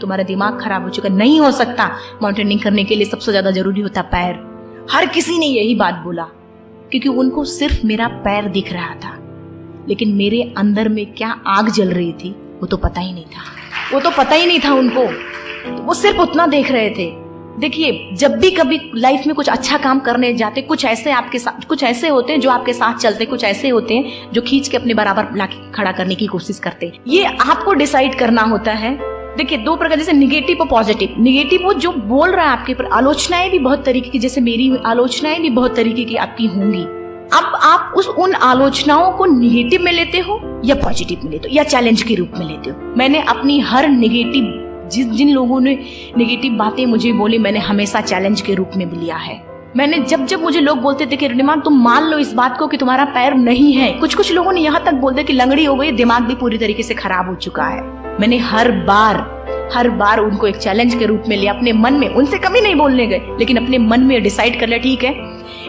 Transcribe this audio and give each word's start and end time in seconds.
तुम्हारा 0.00 0.24
दिमाग 0.24 0.60
खराब 0.60 0.82
हो 0.82 0.88
चुका 0.90 1.08
नहीं 1.08 1.38
हो 1.40 1.50
सकता 1.52 1.90
माउंटेनिंग 2.22 2.60
करने 2.60 2.84
के 2.84 2.96
लिए 2.96 3.06
सबसे 3.06 3.30
ज़्यादा 3.30 3.50
ज़रूरी 3.50 3.80
होता 3.80 4.02
पैर। 4.08 4.38
हर 4.90 5.06
किसी 5.06 5.38
ने 5.38 5.46
यही 5.46 5.74
बात 5.74 5.94
बोला, 5.94 6.24
क्योंकि 6.90 7.08
उनको 7.08 7.44
सिर्फ़ 7.44 7.86
मेरा 7.86 8.08
पैर 8.24 8.48
दिख 8.48 8.72
रहा 8.72 8.94
था। 8.94 9.16
लेकिन 9.88 10.12
मेरे 10.14 10.42
अंदर 10.58 10.88
में 10.88 11.06
क्या 11.14 11.28
आग 11.48 11.70
जल 11.70 11.90
रही 11.90 12.12
थी, 12.14 12.30
वो 12.60 12.66
तो 12.66 12.76
पता 12.76 13.00
ही 13.00 13.12
नहीं 13.12 13.24
था। 13.26 13.42
वो 13.92 14.00
तो 14.00 14.10
पता 14.10 14.34
ही 14.34 14.46
नहीं 14.46 14.60
था 14.60 14.74
उनको। 14.74 15.06
वो 15.84 15.94
सिर्फ़ 15.94 16.20
उतना 16.20 16.46
देख 16.46 16.70
रहे 16.70 16.90
थे। 16.90 17.10
देखिए, 17.58 18.16
जब 18.16 18.36
भी 18.38 18.50
कभी 18.50 18.78
लाइफ 18.94 19.26
में 19.26 19.34
कुछ 19.36 19.48
अच्छा 19.48 19.78
काम 19.78 19.98
करने 20.00 20.32
जाते, 20.34 20.62
कुछ 20.62 20.84
ऐसे 20.84 21.10
आपके 21.10 21.38
साथ 21.38 21.64
कुछ 21.68 21.82
ऐसे 21.82 22.08
होते 22.08 22.32
हैं 22.32 22.40
जो 22.40 22.50
आपके 22.50 22.72
साथ 22.72 22.98
चलते, 22.98 23.24
कुछ 23.26 23.44
ऐसे 23.44 23.68
होते 23.68 23.94
हैं 23.94 24.30
जो 24.32 24.42
खींच 24.42 24.68
के 24.68 24.76
अपने 24.76 24.94
बराबर 24.94 25.24
खड़ा 25.74 25.92
करने 25.92 26.14
की 26.14 26.26
कोशिश 26.26 26.58
करते। 26.58 26.92
ये 27.08 27.24
आपको 27.24 27.72
डिसाइड 27.74 28.14
करना 28.14 28.42
होता 28.42 28.72
है 28.74 28.98
देखिए, 29.36 29.58
दो 29.58 29.76
प्रकार, 29.76 29.98
जैसे 29.98 30.12
निगेटिव 30.12 30.58
और 30.60 30.66
पॉजिटिव 30.66 31.14
निगेटिव 31.18 31.60
वो 31.64 31.72
जो 31.72 31.92
बोल 31.92 32.30
रहा 32.30 32.44
है 32.44 32.50
आपके 32.50 32.72
ऊपर, 32.72 32.84
आलोचनाएँ 32.84 33.50
भी 33.50 33.58
बहुत 33.58 33.84
तरीके 33.84 34.10
की, 34.10 34.18
जैसे 34.18 34.40
मेरी 34.40 34.76
आलोचनाएँ 34.86 35.40
भी 35.40 35.50
बहुत 35.50 35.76
तरीके 35.76 36.04
की 36.04 36.16
आपकी 36.16 36.46
होंगी। 36.46 36.82
अब 37.36 37.52
आप 37.62 37.92
उस, 37.96 38.08
उन 38.08 38.34
आलोचनाओं 38.34 39.12
को 39.12 39.24
निगेटिव 39.24 39.82
में 39.82 39.92
लेते 39.92 40.18
हो 40.18 40.62
या 40.64 40.74
पॉजिटिव 40.74 41.20
में 41.24 41.30
लेते 41.30 41.48
हो, 41.48 41.54
या 41.54 41.62
चैलेंज 41.62 42.02
के 42.02 42.14
रूप 42.14 42.30
में 42.38 42.46
लेते 42.46 42.70
हो? 42.70 42.94
मैंने 42.96 43.22
अपनी 43.22 43.60
हर 43.60 43.88
निगेटिव 43.88 44.66
जिस, 44.92 45.06
जिन 45.06 45.30
लोगों 45.30 45.60
ने 45.60 45.78
निगेटिव 46.18 46.52
बातें 46.52 46.86
मुझे 46.86 47.12
बोली, 47.12 47.38
मैंने 47.38 47.58
हमेशा 47.58 48.00
चैलेंज 48.00 48.40
के 48.40 48.54
रूप 48.54 48.70
में 48.76 49.00
लिया 49.00 49.16
है। 49.16 49.42
मैंने 49.76 49.98
जब 49.98 50.26
जब 50.26 50.42
मुझे 50.42 50.60
लोग 50.60 50.78
बोलते 50.78 51.06
थे 51.06 51.16
कि 51.16 51.28
रिमान 51.28 51.60
तुम 51.60 51.82
मान 51.82 52.04
लो 52.04 52.18
इस 52.18 52.32
बात 52.32 52.58
को 52.58 52.66
कि 52.66 52.76
तुम्हारा 52.76 53.04
पैर 53.04 53.34
नहीं 53.34 53.72
है। 53.72 53.92
कुछ 53.92 54.14
कुछ 54.14 54.32
लोगों 54.32 54.52
ने 54.52 54.60
यहाँ 54.60 54.84
तक 54.84 54.92
बोलते 54.92 55.22
कि 55.22 55.32
लंगड़ी 55.32 55.64
हो 55.64 55.74
गई, 55.74 55.92
दिमाग 55.92 56.22
भी 56.22 56.34
पूरी 56.34 56.58
तरीके 56.58 56.82
से 56.82 56.94
खराब 56.94 57.28
हो 57.28 57.34
चुका 57.34 57.64
है। 57.64 57.99
मैंने 58.20 58.38
हर 58.38 58.70
बार 58.86 59.28
हर 59.74 59.88
बार 59.90 60.18
उनको 60.18 60.46
एक 60.46 60.56
चैलेंज 60.56 60.94
के 60.94 61.06
रूप 61.06 61.24
में 61.28 61.36
लिया। 61.36 61.52
अपने 61.52 61.72
मन 61.72 61.94
में, 61.94 62.08
उनसे 62.08 62.38
कभी 62.38 62.60
नहीं 62.60 62.74
बोलने 62.74 63.06
गए, 63.06 63.20
लेकिन 63.38 63.56
अपने 63.56 63.78
मन 63.78 64.00
में 64.00 64.22
डिसाइड 64.22 64.58
कर 64.60 64.66
लिया, 64.66 64.78
ठीक 64.78 65.04
है? 65.04 65.12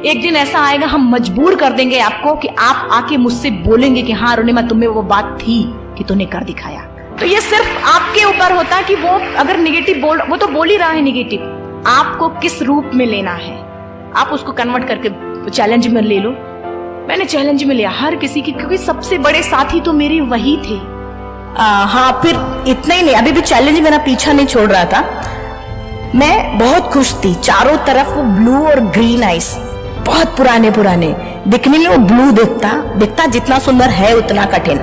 एक 0.06 0.22
दिन 0.22 0.36
ऐसा 0.36 0.60
आएगा, 0.60 0.88
हम 0.88 1.10
मजबूर 1.10 1.56
कर 1.56 1.74
देंगे 1.74 2.00
आपको 2.00 2.36
कि 2.36 2.48
आप 2.48 2.88
आके 2.92 3.18
मुझसे 3.18 3.52
बोलेंगे 3.52 4.02
कि 4.02 4.12
हाँ 4.12 4.36
रोनिमा, 4.36 4.62
तुम्हें 4.62 4.90
वो 4.90 5.02
बात 5.02 5.38
थी 5.42 5.64
कि 5.98 6.04
तूने 6.04 6.26
कर 6.26 6.44
दिखाया। 6.44 6.82
तो 7.20 7.26
ये 7.26 7.42
सिर्फ़ 7.42 7.86
आपके 7.86 8.24
ऊपर 8.24 8.52
होता 8.52 8.76
है 8.76 8.84
कि 8.84 8.96
वो 8.96 9.20
अगर 9.38 9.58
निगेटिव 9.58 10.02
बोल, 10.02 10.22
वो 10.22 10.38
तो 10.38 10.48
बोल 10.48 10.70
ही 10.70 10.78
रहा 10.78 10.90
है 10.90 11.02
निगेटिव 11.02 11.84
आपको 11.88 12.30
किस 12.30 12.62
रूप 12.62 12.92
में 12.94 13.06
लेना 13.06 13.34
है? 13.34 13.58
आप 14.16 14.30
उसको 14.34 14.52
कन्वर्ट 14.52 14.88
करके 14.88 15.10
चैलेंज 15.50 15.88
में 15.88 16.02
ले 16.02 16.20
लो। 16.20 16.32
मैंने 17.08 17.26
चैलेंज 17.26 17.64
में 17.64 17.76
लिया। 17.76 17.90
हर 17.90 18.16
किसी 18.16 18.42
की, 18.42 18.52
क्योंकि 18.52 18.78
सबसे 18.78 19.18
बड़े 19.18 19.44
साथी 19.44 19.82
तो 19.82 19.94
मेरे 19.94 20.22
वही 20.22 20.58
थे। 20.58 20.91
आ, 21.58 21.64
हाँ 21.86 22.12
फिर 22.22 22.36
इतना 22.68 22.96
ही 22.96 23.02
नहीं 23.04 23.16
अभी 23.16 23.32
भी 23.32 23.42
चैलेंज 23.42 23.80
मेरा 23.80 23.98
पीछा 23.98 24.34
नहीं 24.34 24.46
छोड़ 24.46 24.70
रहा 24.72 24.84
था। 24.86 25.02
मैं 26.16 26.60
बहुत 26.60 26.84
खुश 26.84 27.14
थी 27.16 27.34
चारों 27.36 27.76
तरफ़ 27.78 28.10
वो 28.10 28.24
ब्लू 28.24 28.66
और 28.68 28.80
ग्रीन 28.80 29.24
आइस 29.24 29.56
बहुत 30.06 30.36
पुराने 30.38 30.72
पुराने। 30.72 31.08
दिखने 31.48 31.78
में 31.78 31.88
वो 31.88 31.98
ब्लू 31.98 32.32
दिखता 32.32 32.72
दिखता 32.96 33.26
जितना 33.26 33.60
सुंदर 33.60 33.90
है 33.90 34.14
उतना 34.18 34.46
कठिन। 34.46 34.80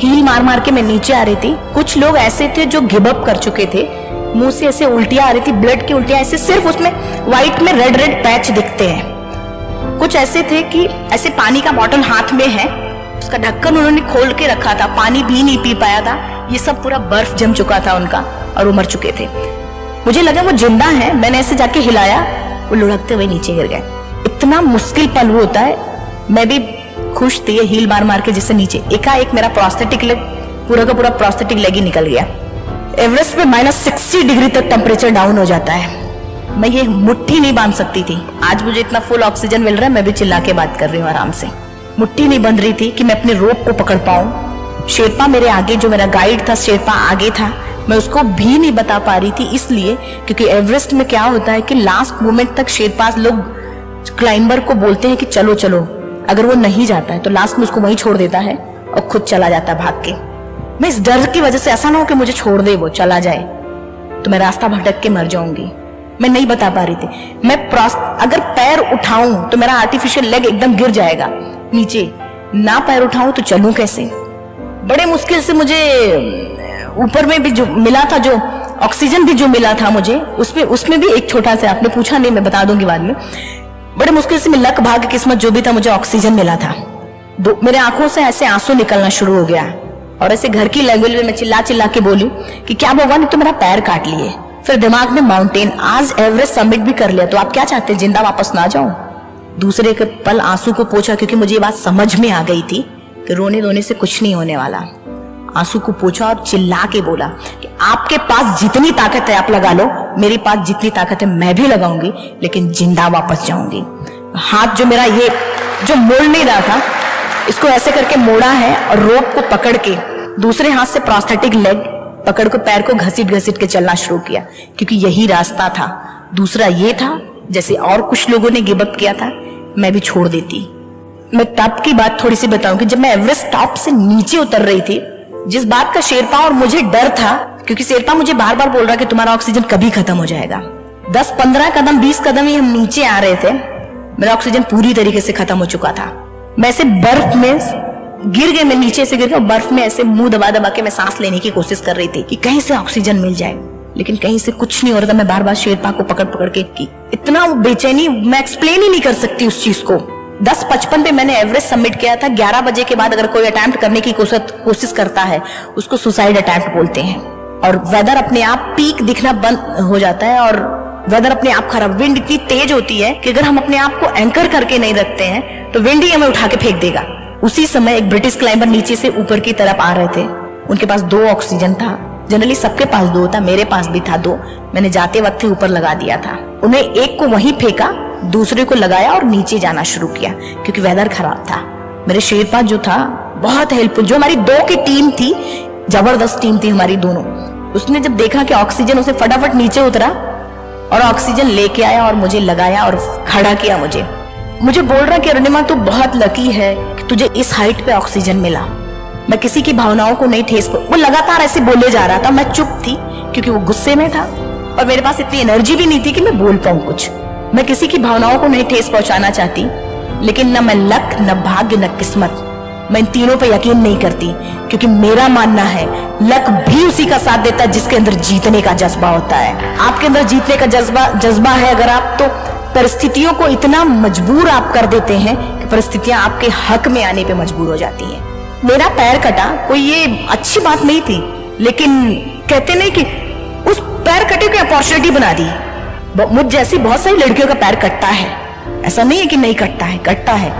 हील 0.00 0.22
मार 0.24 0.42
मार 0.42 0.60
के 0.60 0.70
मैं 0.70 0.82
नीचे 0.82 1.12
आ 1.12 1.22
रही 1.22 1.36
थी। 1.36 1.56
कुछ 1.74 1.96
लोग 1.98 2.16
ऐसे 2.16 2.52
थे 2.56 2.66
जो 2.66 2.80
गिव 2.80 3.08
अप 3.08 3.24
कर 3.26 3.36
चुके 3.36 3.66
थे। 3.66 3.88
मुँह 4.36 4.50
से 4.50 4.66
ऐसे 4.66 4.86
उल्टियाँ 4.86 5.26
आ 5.26 5.30
रही 5.30 5.40
थी 5.40 5.52
ब्लड 5.52 5.86
की 5.86 5.94
उल्टियाँ 5.94 6.20
ऐसे 6.20 6.38
सिर्फ़ 6.38 6.68
उसमें 6.68 6.90
व्हाइट 7.26 7.60
में 7.62 7.72
रेड 7.72 7.96
रेड 7.96 8.22
पैच 8.24 8.50
दिखते 8.50 8.88
हैं। 8.88 9.98
कुछ 9.98 10.16
ऐसे 10.16 10.42
थे 10.42 10.62
कि 10.62 10.86
ऐसे 11.12 11.30
पानी 11.30 11.60
का 11.60 11.72
बॉटल 11.72 12.02
हाथ 12.02 12.32
में 12.32 12.46
है 12.48 12.66
उसका 13.32 13.42
ढक्कन 13.42 13.76
उन्होंने 13.76 14.00
खोल 14.02 14.32
के 14.32 14.46
रखा 14.46 14.72
था, 14.74 14.86
पानी 14.96 15.22
भी 15.22 15.42
नहीं 15.42 15.58
पी 15.58 15.72
पाया 15.74 16.00
था। 16.00 16.14
ये 16.52 16.58
सब 16.58 16.82
पूरा 16.82 16.98
बर्फ़ 17.10 17.34
जम 17.36 17.52
चुका 17.52 17.78
था 17.80 17.92
उनका 17.94 18.18
और 18.58 18.66
वो 18.66 18.72
मर 18.72 18.84
चुके 18.84 19.12
थे। 19.20 19.26
मुझे 20.06 20.22
लगा 20.22 20.42
वो 20.42 20.52
ज़िंदा 20.52 20.86
है, 20.86 21.14
मैंने 21.16 21.38
ऐसे 21.38 21.54
जाके 21.54 21.80
हिलाया, 21.80 22.20
वो 22.68 22.76
लुढ़कते 22.76 23.14
हुए 23.14 23.26
नीचे 23.26 23.54
गिर 23.54 23.66
गए। 23.66 23.82
इतना 24.26 24.60
मुश्किल 24.60 25.06
पल 25.06 25.30
वो 25.30 25.38
होता 25.40 25.60
है, 25.60 25.76
मैं 26.30 26.46
भी 26.48 26.58
खुश 27.14 27.40
थी 27.48 27.58
हील 27.62 27.86
मार 27.86 28.04
मार 28.04 28.20
के 28.20 28.32
जिससे 28.32 28.54
नीचे। 28.54 28.82
एकाएक 28.92 29.34
मेरा 29.34 29.48
प्रोस्थेटिक 29.50 30.02
लेग 30.02 30.18
पूरा 30.68 30.84
का 30.84 30.92
पूरा 30.92 31.10
प्रोस्थेटिक 31.16 31.58
लेग 31.58 31.74
ही 31.74 31.80
निकल 31.80 32.06
गया। 32.06 32.26
एवरेस्ट 32.98 33.36
पे 33.36 33.44
माइनस 33.44 33.82
सिक्सटी 33.84 34.22
डिग्री 34.24 34.48
तक 34.50 34.68
टेम्परेचर 34.70 35.10
डाउन 35.10 35.38
हो 35.38 35.44
जाता 35.44 35.72
है। 35.72 36.60
मैं 36.60 36.68
ये 36.68 36.82
मुट्ठी 36.82 37.40
नहीं 37.40 37.54
बाँध 37.54 37.74
सकती 37.74 38.02
थी। 38.02 38.22
आज 38.44 38.62
मुझे 38.62 38.80
इतना 38.80 39.00
फुल 39.00 39.22
ऑक्सीजन 39.22 39.62
मिल 39.62 39.76
रहा 39.76 39.86
है, 39.86 39.92
मैं 39.92 40.04
भी 40.04 40.12
चिल्ला 40.12 40.40
के 40.40 40.52
बात 40.52 40.76
कर 40.76 40.90
रही 40.90 41.00
हूँ 41.00 41.08
आराम 41.08 41.30
से। 41.32 41.61
मुट्ठी 41.98 42.26
नहीं 42.28 42.38
बंध 42.38 42.60
रही 42.60 42.72
थी 42.72 42.90
कि 42.90 43.04
मैं 43.04 43.14
अपने 43.14 43.32
रोप 43.32 43.64
को 43.64 43.72
पकड़ 43.74 43.96
पाऊँ। 43.98 44.86
शेरपा 44.88 45.26
मेरे 45.26 45.48
आगे, 45.48 45.76
जो 45.76 45.88
मेरा 45.88 46.06
गाइड 46.06 46.48
था, 46.48 46.54
शेरपा 46.54 46.92
आगे 47.10 47.30
था। 47.30 47.52
मैं 47.88 47.96
उसको 47.96 48.22
भी 48.22 48.58
नहीं 48.58 48.72
बता 48.72 48.98
पा 48.98 49.16
रही 49.16 49.30
थी 49.30 49.44
इसलिए, 49.54 49.94
क्योंकि 50.26 50.46
एवरेस्ट 50.46 50.92
में 50.92 51.06
क्या 51.08 51.22
होता 51.22 51.52
है 51.52 51.60
कि 51.60 51.74
लास्ट 51.74 52.22
मोमेंट 52.22 52.54
तक 52.56 52.68
शेरपास 52.68 53.18
लोग 53.18 53.40
क्लाइंबर 54.18 54.60
को 54.60 54.74
बोलते 54.74 55.08
हैं 55.08 55.16
कि 55.16 55.26
चलो 55.26 55.54
चलो। 55.54 55.80
अगर 56.28 56.46
वो 56.46 56.54
नहीं 56.54 56.86
जाता 56.86 57.14
है 57.14 57.20
तो 57.20 57.30
लास्ट 57.30 57.58
में 57.58 57.64
उसको 57.64 57.80
वहीं 57.80 57.96
छोड़ 57.96 58.16
देता 58.16 58.38
है 58.38 58.56
और 58.86 59.00
खुद 59.02 59.22
चला 59.22 59.48
जाता 59.50 59.72
है 59.72 59.78
भाग 59.78 60.02
के। 60.06 60.12
मैं 60.82 60.88
इस 60.88 61.00
डर 61.00 61.26
की 61.26 61.40
वजह 61.40 61.58
से 61.58 61.70
ऐसा 61.70 61.90
ना 61.90 61.98
हो 61.98 62.04
कि 62.04 62.14
मुझे 62.14 62.32
छोड़ 62.32 62.60
दे 62.62 62.76
वो, 62.76 62.88
चला 62.88 63.18
जाए। 63.20 63.38
तो 64.24 64.30
मैं 64.30 64.38
रास्ता 64.38 64.68
भटक 64.68 65.00
के 65.00 65.08
मर 65.08 65.26
जाऊँगी। 65.26 65.70
मैं 66.20 66.28
नहीं 66.28 66.46
बता 66.46 66.70
पा 66.70 66.82
रही 66.82 66.96
थी। 66.96 67.38
मैं 67.44 67.56
अगर 68.18 68.40
पैर 68.56 68.78
उठाऊं 68.92 69.34
तो 69.48 69.56
मेरा 69.56 69.72
आर्टिफिशियल 69.74 70.26
लेग 70.26 70.46
एकदम 70.46 70.74
गिर 70.74 70.90
जाएगा। 70.90 71.26
नीचे 71.74 72.10
ना 72.54 72.78
पैर 72.78 73.02
उठाऊं 73.02 73.32
तो 73.32 73.42
चलूँ 73.42 73.72
कैसे? 73.72 74.04
बड़े 74.84 75.04
मुश्किल 75.04 75.40
से 75.40 75.52
मुझे, 75.52 75.76
ऊपर 76.98 77.26
में 77.26 77.42
भी 77.42 77.50
जो 77.50 77.66
मिला 77.66 78.04
था, 78.12 78.18
जो 78.18 78.32
ऑक्सीजन 78.82 79.24
भी 79.24 79.34
जो 79.34 79.46
मिला 79.48 79.72
था 79.74 79.90
मुझे, 79.90 80.14
उसमें 80.14 80.62
उसमें 80.64 81.00
भी 81.00 81.08
एक 81.08 81.28
छोटा 81.30 81.54
सा 81.54 81.70
आपने 81.70 81.88
पूछा, 81.88 82.18
नहीं, 82.18 82.32
मैं 82.32 82.44
बता 82.44 82.64
दूँगी 82.64 82.84
बाद 82.84 83.00
में। 83.00 83.14
बड़े 83.98 84.12
मुश्किल 84.12 84.38
से 84.38 84.50
लक 84.50 84.80
भाग 84.80 85.10
किस्मत 85.10 85.38
जो 85.38 85.50
भी 85.50 85.62
था, 85.62 85.72
मुझे 85.72 85.90
ऑक्सीजन 85.90 86.32
मिला 86.32 86.56
था। 86.56 86.74
दो, 87.40 87.58
मेरे 87.64 87.78
आँखों 87.78 88.08
से 88.08 88.22
ऐसे 88.22 88.46
आँसू 88.46 88.74
निकलना 88.74 89.08
शुरू 89.08 89.34
हो 89.34 89.44
गया। 89.44 89.62
और 90.22 90.32
ऐसे 90.32 90.48
घर 90.48 90.68
की 90.68 90.82
लैंग्वेज 90.82 91.14
में 91.14 91.22
मैं 91.22 91.34
चिल्ला 91.34 91.60
चिल्ला 91.60 91.86
के 91.86 92.00
बोली 92.00 92.30
कि 92.68 92.74
क्या 92.74 92.92
भगवान 92.92 93.20
ने 93.20 93.26
तो 93.26 93.38
मेरा 93.38 93.52
पैर 93.52 93.80
काट 93.80 94.06
लिए? 94.06 94.32
फिर 94.66 94.76
दिमाग 94.76 95.10
में 95.10 95.20
माउंटेन 95.22 95.70
आज 95.80 96.14
एवरेस्ट 96.18 96.54
सबमिट 96.54 96.80
भी 96.80 96.92
कर 96.92 97.10
लिया 97.10 97.26
तो 97.26 97.36
आप 97.38 97.52
क्या 97.52 97.64
चाहते 97.64 97.92
हैं, 97.92 98.00
ज़िंदा 98.00 98.20
वापस 98.20 98.52
ना 98.54 98.66
जाऊँ? 98.66 98.90
दूसरे 99.58 99.92
के 99.92 100.04
पल 100.24 100.40
आँसू 100.40 100.72
को 100.72 100.84
पोछा, 100.84 101.14
क्योंकि 101.14 101.36
मुझे 101.36 101.54
ये 101.54 101.60
बात 101.60 101.74
समझ 101.74 102.14
में 102.20 102.30
आ 102.30 102.42
गई 102.42 102.62
थी 102.62 102.82
कि 103.26 103.34
रोने 103.34 103.60
धोने 103.62 103.82
से 103.82 103.94
कुछ 103.94 104.22
नहीं 104.22 104.34
होने 104.34 104.56
वाला। 104.56 104.78
आँसू 105.56 105.78
को 105.78 105.92
पूछा 105.92 106.28
और 106.28 106.42
चिल्ला 106.44 106.84
के 106.92 107.00
बोला 107.00 107.26
कि 107.62 107.68
आपके 107.80 108.18
पास 108.18 108.60
जितनी 108.60 108.90
ताकत 108.92 109.28
है 109.28 109.36
आप 109.36 109.50
लगा 109.50 109.72
लो, 109.72 109.86
मेरे 110.18 110.36
पास 110.36 110.66
जितनी 110.66 110.90
ताकत 110.90 111.22
है 111.22 111.28
मैं 111.28 111.54
भी 111.54 111.66
लगाऊँगी, 111.66 112.12
लेकिन 112.42 112.70
ज़िंदा 112.72 113.08
वापस 113.08 113.46
जाऊँगी। 113.46 113.82
हाथ 114.40 114.76
जो 114.76 114.86
मेरा 114.86 115.04
ये, 115.04 115.28
जो 115.86 115.94
मोड़ 115.96 116.22
नहीं 116.22 116.44
रहा 116.44 116.60
था, 116.60 116.80
इसको 117.48 117.68
ऐसे 117.68 117.92
करके 117.92 118.16
मोड़ा 118.16 118.50
है 118.50 118.76
और 118.88 118.98
रोप 119.00 119.34
को 119.34 119.48
पकड़ 119.50 119.76
के 119.78 119.96
दूसरे 120.40 120.70
हाथ 120.70 120.86
से 120.86 121.00
प्रोस्थेटिक 121.00 121.54
लेग 121.54 121.84
पकड़ 122.26 122.48
को, 122.48 122.58
पैर 122.58 122.82
को 122.82 122.94
घसीट 122.94 123.26
घसीट 123.28 123.58
के 123.58 123.66
चलना 123.66 123.94
शुरू 123.96 124.18
किया, 124.20 124.40
क्योंकि 124.78 124.96
यही 124.96 125.26
रास्ता 125.26 125.68
था। 125.68 125.88
दूसरा 126.34 126.66
ये 126.66 126.92
था 126.92 127.10
जैसे 127.52 127.74
और 127.74 128.02
कुछ 128.02 128.28
लोगों 128.30 128.50
ने 128.50 128.60
गिवअप 128.60 128.96
किया 128.98 129.12
था, 129.12 129.26
मैं 129.78 129.92
भी 129.92 130.00
छोड़ 130.00 130.28
देती। 130.28 130.60
मैं 131.34 131.44
टॉप 131.54 131.80
की 131.80 131.92
बात 131.92 132.22
थोड़ी 132.24 132.36
सी 132.36 132.46
बताऊँ 132.46 132.78
कि 132.78 132.84
जब 132.84 132.98
मैं 132.98 133.12
एवरेस्ट 133.12 133.46
टॉप 133.46 133.74
से 133.74 133.90
नीचे 133.90 134.38
उतर 134.38 134.62
रही 134.62 134.80
थी, 134.80 135.00
जिस 135.48 135.64
बात 135.64 135.94
का 135.94 136.00
शेरपा 136.00 136.38
और 136.38 136.52
मुझे 136.52 136.82
डर 136.82 137.08
था, 137.08 137.32
क्योंकि 137.66 137.84
शेरपा 137.84 138.14
मुझे 138.14 138.34
बार 138.34 138.56
बार 138.56 138.68
बोल 138.68 138.86
रहा 138.86 138.96
कि 138.96 139.04
तुम्हारा 139.04 139.34
ऑक्सीजन 139.34 139.62
कभी 139.62 139.90
खत्म 139.90 140.16
हो 140.16 140.26
जाएगा। 140.26 140.62
दस 141.10 141.30
पंद्रह 141.30 141.70
कदम, 141.70 142.00
बीस 142.00 142.20
कदम 142.20 142.46
ही 142.46 142.54
हम 142.54 142.72
नीचे 142.72 143.04
आ 143.04 143.18
रहे 143.18 143.36
थे, 143.36 143.52
मेरा 144.20 144.32
ऑक्सीजन 144.32 144.62
पूरी 144.62 144.94
तरीके 144.94 145.20
से 145.20 145.32
खत्म 145.32 145.58
हो 145.58 145.66
चुका 145.66 145.92
था। 145.92 146.06
मैं 146.58 146.68
ऐसे 146.68 146.84
बर्फ़ 146.84 147.36
में 147.36 147.58
गिर 148.26 148.50
गए 148.50 148.64
मैं, 148.64 148.76
नीचे 148.76 149.04
से 149.04 149.16
गिर 149.16 149.28
गया 149.28 149.38
बर्फ़ 149.38 149.72
में 149.74 149.82
ऐसे 149.82 150.02
मुँह 150.04 150.30
दबा 150.30 150.50
दबा 150.50 150.68
के 150.68 150.82
मैं 150.82 150.90
सांस 150.90 151.20
लेने 151.20 151.38
की 151.38 151.50
कोशिश 151.50 151.80
कर 151.80 151.96
रही 151.96 152.08
थी 152.08 152.22
कि 152.22 152.36
कहीं 152.36 152.60
से 152.60 152.76
ऑक्सीजन 152.76 153.16
मिल 153.16 153.34
जाए। 153.34 153.52
लेकिन 153.96 154.16
कहीं 154.16 154.38
से 154.38 154.52
कुछ 154.52 154.82
नहीं 154.84 154.94
हो 154.94 155.00
रहा 155.00 155.08
था। 155.08 155.12
मैं 155.12 155.26
बार 155.28 155.42
बार 155.42 155.54
शेरपा 155.54 155.90
को 155.90 156.02
पकड़ 156.02 156.24
पकड़ 156.24 156.48
के 156.48 156.62
की 156.62 156.88
इतना 157.12 157.46
बेचैनी, 157.46 158.08
मैं 158.08 158.38
एक्सप्लेन 158.38 158.82
ही 158.82 158.88
नहीं 158.88 159.00
कर 159.00 159.12
सकती 159.12 159.46
उस 159.46 159.62
चीज़ 159.64 159.82
को। 159.82 159.96
दस 160.42 160.66
पचपन 160.70 161.02
पे 161.02 161.10
मैंने 161.10 161.38
एवरेस्ट 161.38 161.68
सबमिट 161.68 162.00
किया 162.00 162.16
था। 162.16 162.28
ग्यारह 162.28 162.60
बजे 162.60 162.84
के 162.84 162.94
बाद 162.94 163.12
अगर 163.12 163.26
कोई 163.26 163.46
अटेम्प्ट 163.46 163.80
करने 163.80 164.00
की 164.00 164.12
कोशिश 164.12 164.92
करता 164.92 165.22
है, 165.22 165.40
उसको 165.76 165.96
सुसाइड 165.96 166.36
अटेम्प्ट 166.36 166.74
बोलते 166.74 167.00
हैं। 167.00 167.20
और 167.60 167.76
वेदर 167.86 168.16
अपने 168.16 168.42
आप 168.42 168.72
पीक 168.76 169.02
दिखना 169.02 169.32
बंद 169.32 169.58
हो 169.80 169.98
जाता 169.98 170.26
है 170.26 170.38
और 170.40 170.56
वेदर 171.08 171.30
अपने 171.30 171.50
आप 171.50 171.68
खराब। 171.70 171.96
विंड 171.96 172.16
इतनी 172.18 172.36
तेज 172.38 172.72
होती 172.72 173.00
है 173.00 173.14
कि 173.14 173.30
अगर 173.30 173.42
हम 173.42 173.58
अपने 173.58 173.76
आप 173.76 174.00
को 174.00 174.14
एंकर 174.16 174.48
करके 174.48 174.78
नहीं 174.78 174.94
रखते 174.94 175.24
हैं 175.24 175.70
तो 175.72 175.80
विंड 175.80 176.02
ही 176.04 176.10
हमें 176.10 176.26
उठा 176.26 176.46
के 176.46 176.56
फेंक 176.56 176.76
देगा। 176.76 177.04
उसी 177.44 177.66
समय 177.66 177.96
एक 177.96 178.08
ब्रिटिश 178.08 178.36
क्लाइंबर 178.36 178.66
नीचे 178.66 178.96
से 178.96 179.08
ऊपर 179.08 179.40
की 179.40 179.52
तरफ़ 179.52 179.76
आ 179.76 179.92
रहे 179.92 180.06
थे। 180.06 180.26
उनके 180.70 180.86
पास 180.86 181.02
दो 181.02 181.24
ऑक्सीजन 181.26 181.74
था। 181.74 182.08
जनरली 182.32 182.54
सबके 182.54 182.84
पास 182.84 183.08
दो 183.08 183.28
था, 183.28 183.40
मेरे 183.40 183.64
पास 183.64 183.88
भी 183.88 184.00
था 184.00 184.16
दो। 184.16 184.38
मैंने 184.74 184.90
जाते 184.90 185.20
वक्त 185.20 185.44
ही 185.44 185.48
ऊपर 185.48 185.68
लगा 185.68 185.94
दिया 185.94 186.16
था। 186.16 186.60
उन्हें 186.64 186.82
एक 186.82 187.18
को 187.18 187.26
वहीं 187.26 187.52
फेंका, 187.52 187.88
दूसरे 188.24 188.64
को 188.64 188.74
लगाया 188.74 189.12
और 189.12 189.24
नीचे 189.24 189.58
जाना 189.58 189.82
शुरू 189.82 190.06
किया, 190.06 190.30
क्योंकि 190.32 190.80
वेदर 190.80 191.08
खराब 191.08 191.44
था। 191.50 191.56
मेरे 192.08 192.20
शेरपा 192.20 192.60
जो 192.60 192.78
था, 192.78 192.96
बहुत 193.42 193.72
हेल्पफुल 193.72 194.04
जो 194.04 194.16
हमारी 194.16 194.36
दो 194.36 194.66
की 194.66 194.76
टीम 194.76 195.10
थी, 195.10 195.34
ज़बरदस्त 195.90 196.40
टीम 196.40 196.58
थी 196.58 196.68
हमारी 196.68 196.96
दोनों। 196.96 197.24
उसने 197.72 198.00
जब 198.00 198.16
देखा 198.16 198.42
कि 198.42 198.54
ऑक्सीजन 198.54 198.98
उसे 198.98 199.12
फटाफट 199.12 199.54
नीचे 199.54 199.80
उतरा 199.80 200.08
और 200.92 201.00
ऑक्सीजन 201.02 201.46
लेके 201.46 201.82
आया 201.82 202.06
और 202.06 202.14
मुझे 202.14 202.40
लगाया 202.40 202.84
और 202.84 203.24
खड़ा 203.28 203.54
किया 203.54 203.78
मुझे। 203.78 204.06
मुझे 204.62 204.82
बोल 204.82 204.98
रहा 204.98 205.18
कि, 205.18 205.30
अरुणिमा, 205.30 205.62
तू 205.62 205.74
बहुत 205.74 206.16
लकी 206.16 206.50
है 206.50 206.74
कि 206.74 207.08
तुझे 207.08 207.30
इस 207.36 207.54
हाइट 207.54 207.86
पे 207.86 207.92
ऑक्सीजन 207.92 208.36
मिला। 208.36 208.66
मैं 209.30 209.38
किसी 209.40 209.60
की 209.62 209.72
भावनाओं 209.72 210.14
को 210.16 210.26
नहीं 210.26 210.44
ठेस 210.44 210.68
वो 210.68 210.96
लगातार 210.96 211.40
ऐसे 211.40 211.60
बोले 211.60 211.88
जा 211.90 212.04
रहा 212.06 212.18
था, 212.18 212.30
मैं 212.30 212.50
चुप 212.52 212.68
थी, 212.86 212.96
क्योंकि 213.32 213.50
वो 213.50 213.58
गुस्से 213.58 213.94
में 213.94 214.08
था, 214.10 214.22
और 214.78 214.86
मेरे 214.86 215.02
पास 215.02 215.20
इतनी 215.20 215.40
एनर्जी 215.40 215.76
भी 215.76 215.86
नहीं 215.86 216.04
थी 216.04 216.12
कि 216.12 216.20
मैं 216.20 216.38
बोल 216.38 216.56
पाऊँ 216.56 216.80
कुछ। 216.86 217.10
मैं 217.54 217.64
किसी 217.66 217.88
की 217.88 217.98
भावनाओं 217.98 218.38
को 218.38 218.46
नहीं 218.46 218.64
ठेस 218.64 218.88
पहुंचाना 218.88 219.30
चाहती, 219.30 219.64
लेकिन 220.26 220.56
न 220.56 220.64
मैं 220.64 220.74
लक, 220.74 221.16
न 221.20 221.34
भाग्य, 221.42 221.76
न 221.76 221.88
किस्मत। 221.98 222.88
मैं 222.90 223.00
इन 223.00 223.06
तीनों 223.06 223.36
पर 223.36 223.46
यकीन 223.46 223.78
नहीं 223.78 223.98
करती, 223.98 224.32
क्योंकि 224.68 224.86
मेरा 224.86 225.28
मानना 225.28 225.62
है, 225.62 225.86
लक 226.22 226.50
भी 226.68 226.84
उसी 226.86 227.06
का 227.06 227.18
साथ 227.18 227.44
देता 227.44 227.64
है 227.64 227.70
जिसके 227.70 227.96
अंदर 227.96 228.14
जीतने 228.22 228.62
का 228.62 228.72
जज्बा 228.74 229.08
होता 229.08 229.36
है। 229.36 229.76
आपके 229.78 230.06
अंदर 230.06 230.24
जीतने 230.24 230.56
का 230.56 230.66
जज्बा 230.66 231.06
जज्बा 231.18 231.50
है 231.50 231.74
अगर 231.74 231.88
आप 231.88 232.16
तो 232.18 232.28
परिस्थितियों 232.74 233.32
को 233.32 233.48
इतना 233.48 233.84
मजबूर 233.84 234.48
आप 234.48 234.72
कर 234.74 234.86
देते 234.86 235.18
हैं 235.18 235.36
कि 235.60 235.70
परिस्थितियाँ 235.70 236.22
आपके 236.22 236.48
हक 236.60 236.88
में 236.88 237.02
आने 237.04 237.24
पे 237.24 237.34
मजबूर 237.34 237.68
हो 237.68 237.76
जाती 237.76 238.04
हैं। 238.04 238.31
मेरा 238.64 238.88
पैर 238.88 239.18
कटा, 239.18 239.44
कोई 239.68 239.80
ये 239.80 240.26
अच्छी 240.30 240.60
बात 240.60 240.82
नहीं 240.82 241.00
थी, 241.00 241.16
लेकिन 241.60 242.04
कहते 242.50 242.74
नहीं 242.74 242.90
कि 242.90 243.02
उस 243.70 243.80
पैर 243.80 244.24
कटे 244.24 244.48
को 244.48 244.58
अपॉर्चुनिटी 244.58 245.10
बना 245.10 245.32
दी। 245.32 245.48
मुझ 246.34 246.44
जैसी 246.46 246.78
बहुत 246.78 247.00
सारी 247.00 247.16
लड़कियों 247.16 247.48
का 247.48 247.54
पैर 247.54 247.74
कटता 247.74 248.08
है। 248.08 248.30
ऐसा 248.84 249.02
नहीं 249.02 249.18
है 249.18 249.26
कि 249.26 249.36
नहीं 249.36 249.54
कटता 249.54 249.86
है 249.86 249.98
कटता 249.98 250.32
है। 250.32 250.50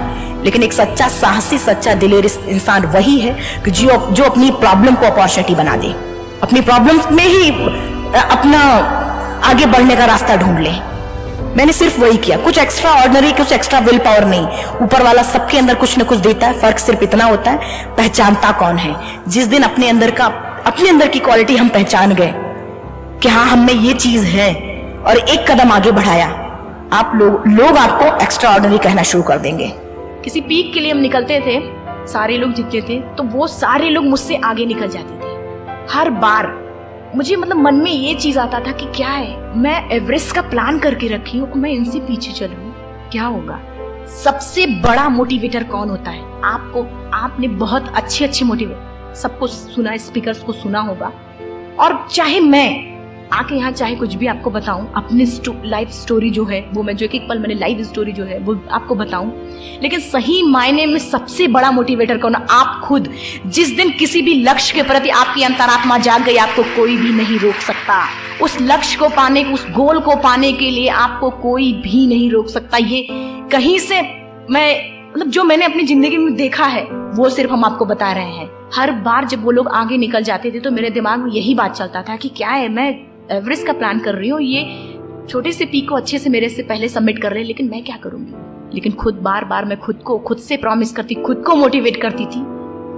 लेकिन 0.44 0.62
एक 0.62 0.72
सच्चा 0.72 1.08
साहसी, 1.08 1.58
सच्चा 1.58 1.94
दिलेर 1.94 2.26
इंसान 2.48 2.86
वही 2.86 3.18
है 3.18 3.36
कि 3.64 3.70
जो 3.70 4.08
जो 4.12 4.24
अपनी 4.24 4.50
प्रॉब्लम 4.50 4.94
को 4.94 5.06
अपॉर्चुनिटी 5.06 5.54
बना 5.54 5.76
दे। 5.76 5.94
अपनी 6.42 6.60
प्रॉब्लम 6.60 7.00
में 7.12 7.24
ही 7.24 7.50
अपना 7.50 8.62
आगे 9.44 9.66
बढ़ने 9.66 9.96
का 9.96 10.04
रास्ता 10.04 10.36
ढूंढ 10.36 10.58
ले। 10.58 10.72
मैंने 11.56 11.72
सिर्फ़ 11.72 12.00
वही 12.00 12.16
किया। 12.16 12.36
कुछ 12.36 12.58
एक्स्ट्रा 12.58 12.90
ऑर्डनरी 12.92 13.32
कुछ 13.32 13.52
एक्स्ट्रा 13.52 13.78
विल 13.78 13.98
पावर 13.98 14.24
नहीं। 14.24 14.46
ऊपर 14.82 15.02
वाला 15.02 15.22
सबके 15.22 15.58
अंदर 15.58 15.74
कुछ 15.74 15.98
न 15.98 16.02
कुछ 16.02 16.18
देता 16.18 16.46
है। 16.46 16.60
फ़र्क 16.60 16.78
सिर्फ़ 16.78 17.02
इतना 17.04 17.24
होता 17.24 17.50
है, 17.50 17.84
पहचानता 17.96 18.52
कौन 18.52 18.76
है? 18.76 18.94
जिस 19.28 19.46
दिन 19.46 19.62
अपने 19.62 19.88
अंदर 19.88 20.10
का, 20.10 20.26
अपने 20.66 20.88
अंदर 20.88 21.08
की 21.08 21.18
क्वालिटी 21.18 21.56
हम 21.56 21.68
पहचान 21.68 22.14
गए 22.14 22.32
कि 23.22 23.28
हाँ 23.28 23.44
हम 23.46 23.66
में 23.66 23.74
ये 23.74 23.94
चीज़ 23.94 24.24
है 24.26 24.52
और 25.06 25.18
एक 25.18 25.50
कदम 25.50 25.72
आगे 25.72 25.90
बढ़ाया, 25.90 26.26
आप 26.92 27.12
लोग 27.14 27.46
लोग 27.48 27.76
आपको 27.78 28.16
एक्स्ट्रा 28.22 28.50
ऑर्डनरी 28.50 28.78
कहना 28.78 29.02
शुरू 29.02 29.22
कर 29.22 29.38
देंगे। 29.38 29.72
किसी 30.24 30.40
पीक 30.40 30.72
के 30.74 30.80
लिए 30.80 30.92
हम 30.92 30.98
निकलते 30.98 31.40
थे, 31.40 31.60
सारे 32.06 32.36
लोग 32.36 32.52
जीतते 32.52 32.80
थे 32.80 33.00
तो 33.16 33.24
वो 33.28 33.46
सारे 33.46 33.88
लोग 33.88 34.04
मुझसे 34.04 34.40
आगे 34.44 34.66
निकल 34.66 34.88
जाते 34.88 35.14
थे। 35.16 35.30
हर 35.92 36.10
बार 36.10 36.46
मुझे 37.14 37.36
मतलब 37.36 37.56
मन 37.56 37.74
में 37.74 37.90
ये 37.90 38.14
चीज़ 38.14 38.38
आता 38.38 38.60
था 38.60 38.72
कि 38.72 38.86
क्या 38.86 39.08
है? 39.08 39.58
मैं 39.58 39.90
एवरेस्ट 39.90 40.34
का 40.34 40.42
प्लान 40.42 40.78
करके 40.78 41.08
रखी 41.08 41.38
हूँ 41.38 41.52
मैं 41.54 41.70
इनसे 41.70 42.00
पीछे 42.00 42.32
चलू। 42.32 42.72
क्या 43.10 43.24
होगा? 43.24 43.60
सबसे 44.06 44.66
बड़ा 44.66 45.08
मोटिवेटर 45.08 45.64
कौन 45.64 45.90
होता 45.90 46.10
है? 46.10 46.42
आपको, 46.42 47.10
आपने 47.14 47.48
बहुत 47.48 47.92
अच्छे 47.94 48.24
अच्छे 48.24 48.44
मोटिवेट 48.44 49.14
सबको 49.16 49.46
सुना 49.46 49.96
स्पीकर 49.96 50.32
को 50.32 50.52
सुना 50.52 50.80
होगा। 50.80 51.12
और 51.80 52.08
चाहे 52.12 52.40
मैं 52.40 52.91
आके 53.32 53.54
यहाँ 53.54 53.70
चाहे 53.72 53.94
कुछ 53.94 54.14
भी 54.14 54.26
आपको 54.26 54.50
बताऊँ, 54.50 54.86
अपनी 54.96 55.24
लाइफ 55.64 55.90
स्टोरी 55.90 56.30
जो 56.30 56.44
है, 56.44 56.60
वो 56.72 56.82
मैं 56.82 56.96
जो 56.96 57.06
एक 57.06 57.28
पल 57.28 57.38
मैंने 57.38 57.54
लाइफ 57.54 57.80
स्टोरी 57.80 58.12
जो 58.12 58.24
है, 58.24 58.38
वो 58.38 58.56
आपको 58.70 58.94
बताऊँ। 58.94 59.32
लेकिन 59.82 60.00
सही 60.00 60.42
मायने 60.42 60.86
में 60.86 60.98
सबसे 60.98 61.46
बड़ा 61.48 61.70
मोटिवेटर 61.70 62.18
कौन 62.18 62.34
आप 62.34 62.80
खुद। 62.84 63.08
जिस 63.46 63.74
दिन 63.76 63.90
किसी 63.90 64.22
भी 64.22 64.34
लक्ष्य 64.34 64.74
के 64.74 64.82
प्रति 64.82 65.08
आपकी 65.10 65.42
अंतरात्मा 65.42 65.98
जाग 65.98 66.24
गई, 66.24 66.36
आपको 66.36 66.62
कोई 66.76 66.96
भी 66.96 67.12
नहीं 67.12 67.38
रोक 67.38 67.54
सकता। 67.56 68.02
उस 68.42 68.56
लक्ष्य 68.60 68.98
को 68.98 69.08
पाने, 69.08 69.44
उस 69.44 69.66
गोल 69.70 70.00
को 70.00 70.16
पाने 70.16 70.52
के 70.52 70.70
लिए 70.70 70.88
आपको 70.88 71.30
कोई 71.42 71.72
भी 71.82 72.06
नहीं 72.06 72.30
रोक 72.30 72.48
सकता। 72.48 72.76
ये 72.76 73.06
कहीं 73.52 73.78
से 73.78 74.00
मैं 74.50 74.90
मतलब 75.12 75.28
जो 75.28 75.42
मैंने 75.44 75.64
अपनी 75.64 75.82
ज़िंदगी 75.84 76.16
में 76.16 76.34
देखा 76.34 76.66
है, 76.66 76.82
वो 76.84 77.28
सिर्फ़ 77.28 77.50
हम 77.52 77.64
आपको 77.64 77.84
बता 77.84 78.12
रहे 78.12 78.30
हैं। 78.30 78.50
हर 78.74 78.90
बार 79.00 79.24
जब 79.24 79.44
वो 79.44 79.50
लोग 79.50 79.68
आगे 79.68 79.96
निकल 79.96 80.22
जाते 80.22 80.50
थे 80.50 80.60
तो 80.60 80.70
मेरे 80.70 80.90
दिमाग 80.90 81.18
में 81.18 81.30
यही 81.32 81.54
बात 81.54 81.74
चलता 81.74 82.02
था 82.02 82.16
कि 82.16 82.28
क्या 82.28 82.50
है, 82.50 82.68
मैं 82.68 83.11
एवरेस्ट 83.30 83.66
का 83.66 83.72
प्लान 83.72 83.98
कर 83.98 84.14
रही 84.14 84.28
हूँ, 84.28 84.40
ये 84.40 84.62
छोटे 85.28 85.52
से 85.52 85.64
पी 85.64 85.80
को 85.80 85.94
अच्छे 85.94 86.18
से 86.18 86.30
मेरे 86.30 86.48
से 86.48 86.62
पहले 86.62 86.88
सबमिट 86.88 87.18
कर 87.22 87.32
रहे 87.32 87.42
लेकिन 87.44 87.68
मैं 87.70 87.82
क्या 87.84 87.96
करूँगी? 87.96 88.74
लेकिन 88.74 88.92
खुद 88.92 89.14
बार 89.14 89.44
बार 89.44 89.64
मैं 89.64 89.78
खुद 89.80 89.96
को, 89.96 90.18
खुद 90.18 90.38
से 90.38 90.56
प्रॉमिस 90.56 90.92
करती, 90.92 91.14
खुद 91.14 91.42
को 91.46 91.54
मोटिवेट 91.54 91.96
करती 91.96 92.24
थी। 92.24 92.40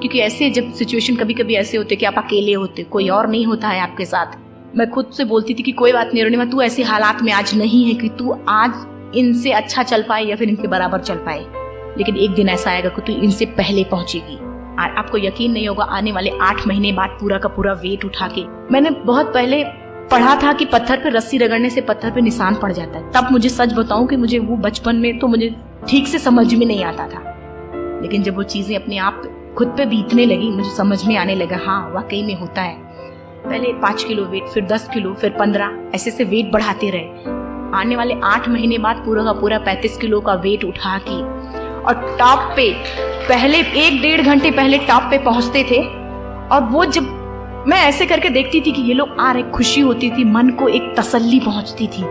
क्योंकि 0.00 0.18
ऐसे 0.18 0.50
जब 0.50 0.72
सिचुएशन 0.72 1.16
कभी 1.16 1.34
कभी 1.34 1.54
ऐसे 1.54 1.76
होते 1.76 1.96
कि 1.96 2.06
आप 2.06 2.18
अकेले 2.18 2.52
होते, 2.52 2.82
कोई 2.82 3.08
और 3.08 3.28
नहीं 3.28 3.44
होता 3.46 3.68
है 3.68 3.80
आपके 3.80 4.04
साथ, 4.04 4.36
मैं 4.76 4.90
खुद 4.90 5.10
से 5.16 5.24
बोलती 5.24 5.54
थी 5.54 5.62
कि 5.62 5.72
कोई 5.72 5.92
बात 5.92 6.10
नहीं 6.14 6.22
अरुणिमा 6.22 6.44
तू 6.44 6.62
ऐसे 6.62 6.82
हालात 6.82 7.22
में 7.22 7.32
आज 7.32 7.54
नहीं 7.54 7.84
है 7.84 7.94
कि 7.94 8.08
तू 8.08 8.36
आज 8.48 9.14
इनसे 9.16 9.52
अच्छा 9.52 9.82
चल 9.82 10.02
पाए 10.02 10.24
या 10.24 10.36
फिर 10.36 10.48
इनके 10.48 10.68
बराबर 10.68 11.00
चल 11.00 11.16
पाए। 11.18 11.44
लेकिन 11.98 12.16
एक 12.16 12.30
दिन 12.30 12.48
ऐसा 12.48 12.70
आएगा 12.70 12.88
कि 12.88 13.02
तू 13.02 13.20
इनसे 13.22 13.46
पहले 13.52 13.84
पहुंचेगी। 13.84 14.36
आपको 14.78 15.18
यकीन 15.18 15.52
नहीं 15.52 15.68
होगा, 15.68 15.84
आने 15.84 16.12
वाले 16.12 16.30
आठ 16.42 16.66
महीने 16.66 16.92
बाद 16.92 17.16
पूरा 17.20 17.38
का 17.38 17.48
पूरा 17.48 17.72
वेट 17.74 18.04
उठा 18.04 18.28
के, 18.28 18.44
मैंने 18.72 18.90
बहुत 18.90 19.32
पहले 19.34 19.64
पढ़ा 20.14 20.34
था 20.42 20.52
कि 20.52 20.64
पत्थर 20.64 20.96
पे 20.96 21.10
रस्सी 21.10 21.38
रगड़ने 21.38 21.68
से 21.70 21.80
पत्थर 21.80 22.10
पे 22.10 22.20
निशान 22.20 22.54
पड़ 22.54 22.72
जाता 22.72 22.98
है। 22.98 23.10
तब 23.12 23.30
मुझे 23.32 23.48
सच 23.48 23.72
बताऊँ 23.74 24.06
कि 24.06 24.16
मुझे 24.16 24.38
वो 24.40 24.56
बचपन 24.58 24.96
में 24.96 25.18
तो 25.18 25.26
मुझे 25.26 25.48
ठीक 25.88 26.08
से 26.08 26.18
समझ 26.18 26.54
में 26.54 26.66
नहीं 26.66 26.84
आता 26.84 27.06
था। 27.06 27.22
लेकिन 28.02 28.22
जब 28.22 28.36
वो 28.36 28.42
चीज़ें 28.44 28.76
अपने 28.76 28.98
आप 28.98 29.22
खुद 29.58 29.68
पे 29.68 29.86
बीतने 29.86 30.26
लगी, 30.26 30.50
मुझे 30.50 30.70
समझ 30.70 31.04
में 31.04 31.16
आने 31.16 31.34
लगा 31.34 31.58
हाँ 31.64 31.90
वाकई 31.92 32.22
में 32.22 32.34
होता 32.40 32.62
है। 32.62 32.76
पहले 33.44 33.72
पाँच 33.72 34.04
किलो 34.04 34.24
वेट 34.24 34.46
फिर 34.48 34.64
दस 34.66 34.88
किलो, 34.94 35.12
फिर 35.14 35.30
पंद्रह, 35.30 35.76
ऐसे 35.94 36.10
ऐसे 36.10 36.24
वेट 36.24 36.52
बढ़ाते 36.52 36.90
रहे। 36.90 37.32
आने 37.78 37.96
वाले 37.96 38.14
आठ 38.24 38.48
महीने 38.48 38.78
बाद 38.78 39.02
पूरा 39.06 39.24
का 39.24 39.32
पूरा 39.32 39.58
पैंतीस 39.60 39.96
किलो 39.96 40.20
का 40.20 40.34
वेट 40.44 40.64
उठा 40.64 40.98
के, 41.08 41.20
और 41.82 42.16
टॉप 42.18 42.52
पे, 42.56 42.70
पहले 43.28 43.58
एक 43.58 44.00
डेढ़ 44.02 44.20
घंटे 44.20 44.50
पहले 44.52 44.78
टॉप 44.78 45.10
पे 45.10 45.18
पहुँचते 45.24 45.64
थे, 45.70 45.82
और 46.48 46.68
वो 46.70 46.84
जब 46.84 47.12
मैं 47.66 47.76
ऐसे 47.78 48.06
करके 48.06 48.28
देखती 48.28 48.60
थी 48.60 48.72
कि 48.72 48.82
ये 48.82 48.94
लोग 48.94 49.16
आ 49.20 49.30
रहे, 49.32 49.42
खुशी 49.42 49.80
होती 49.80 50.10
थी, 50.10 50.24
मन 50.24 50.48
को 50.48 50.68
एक 50.68 50.94
तसल्ली 50.98 51.38
पहुँचती 51.40 51.86
थी 51.86 52.02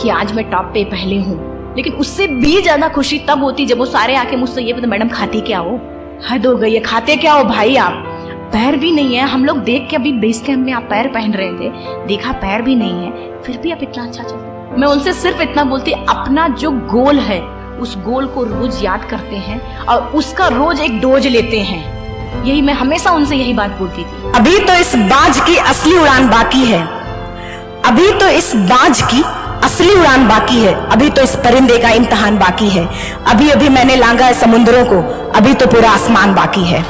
कि 0.00 0.08
आज 0.08 0.32
मैं 0.32 0.50
टॉप 0.50 0.64
पे 0.64 0.84
पहले 0.84 1.16
हूँ। 1.18 1.74
लेकिन 1.76 1.92
उससे 1.92 2.26
भी 2.26 2.60
ज़्यादा 2.62 2.88
खुशी 2.88 3.18
तब 3.18 3.42
होती 3.42 3.66
जब 3.66 3.78
वो 3.78 3.86
सारे 3.86 4.14
आके 4.14 4.36
मुझसे 4.36 4.62
ये 4.62 4.72
मैडम, 4.72 5.08
खाते 5.08 5.40
क्या 5.40 5.58
हो? 5.58 5.74
हद 6.30 6.46
हो 6.46 6.54
गई 6.56 6.74
है, 6.74 6.80
खाते 6.80 7.16
क्या 7.16 7.32
हो 7.32 7.44
भाई 7.44 7.76
आप? 7.76 8.04
पैर 8.52 8.76
भी 8.76 8.90
नहीं 8.92 9.16
है, 9.16 9.26
हम 9.28 9.44
लोग 9.44 9.58
देख 9.58 9.88
के 9.90 9.96
अभी 9.96 10.12
बेस 10.12 10.42
कैम्प 10.42 10.66
में 10.66 10.72
आप 10.72 10.82
पैर 10.82 11.08
पहन 11.08 11.32
रहे 11.32 11.52
थे, 11.52 11.70
देखा 12.06 12.32
पैर 12.32 12.62
भी 12.62 12.74
नहीं 12.74 13.04
है, 13.04 13.40
फिर 13.42 13.56
भी 13.56 13.70
आप 13.70 13.82
इतना 13.82 14.04
अच्छा 14.04 14.22
चलते 14.22 14.80
मैं 14.80 14.88
उनसे 14.88 15.12
सिर्फ़ 15.12 15.42
इतना 15.42 15.64
बोलती, 15.64 15.92
अपना 15.92 16.46
जो 16.48 16.70
गोल 16.70 17.18
है, 17.18 17.40
उस 17.78 17.96
गोल 17.98 18.26
को 18.26 18.44
रोज 18.44 18.84
याद 18.84 19.04
करते 19.04 19.36
हैं 19.36 19.60
और 19.86 20.06
उसका 20.14 20.48
रोज 20.48 20.80
एक 20.80 21.00
डोज 21.00 21.26
लेते 21.26 21.60
हैं। 21.60 22.01
यही 22.44 22.62
मैं 22.62 22.74
हमेशा 22.74 23.10
उनसे 23.10 23.36
यही 23.36 23.52
बात 23.52 23.70
बोलती 23.70 24.04
थी। 24.04 24.32
अभी 24.34 24.58
तो 24.58 24.74
इस 24.74 24.94
बाज 24.96 25.40
की 25.40 25.56
असली 25.56 25.98
उड़ान 25.98 26.28
बाकी 26.28 26.64
है। 26.64 26.82
अभी 27.84 28.10
तो 28.12 28.28
इस 28.28 28.54
बाज 28.56 29.02
की 29.02 29.22
असली 29.64 29.94
उड़ान 29.94 30.28
बाकी 30.28 30.60
है। 30.60 30.74
अभी 30.88 31.10
तो 31.10 31.22
इस 31.22 31.36
परिंदे 31.36 31.78
का 31.78 31.90
इम्तहान 31.90 32.38
बाकी 32.38 32.68
है। 32.68 32.88
अभी 33.26 33.50
अभी 33.50 33.68
मैंने 33.68 33.96
लांगा 33.96 34.24
है 34.24 34.34
समुद्रों 34.34 34.84
को। 34.84 35.00
अभी 35.32 35.54
तो 35.54 35.66
पूरा 35.66 35.90
आसमान 35.90 36.34
बाकी 36.34 36.64
है। 36.64 36.82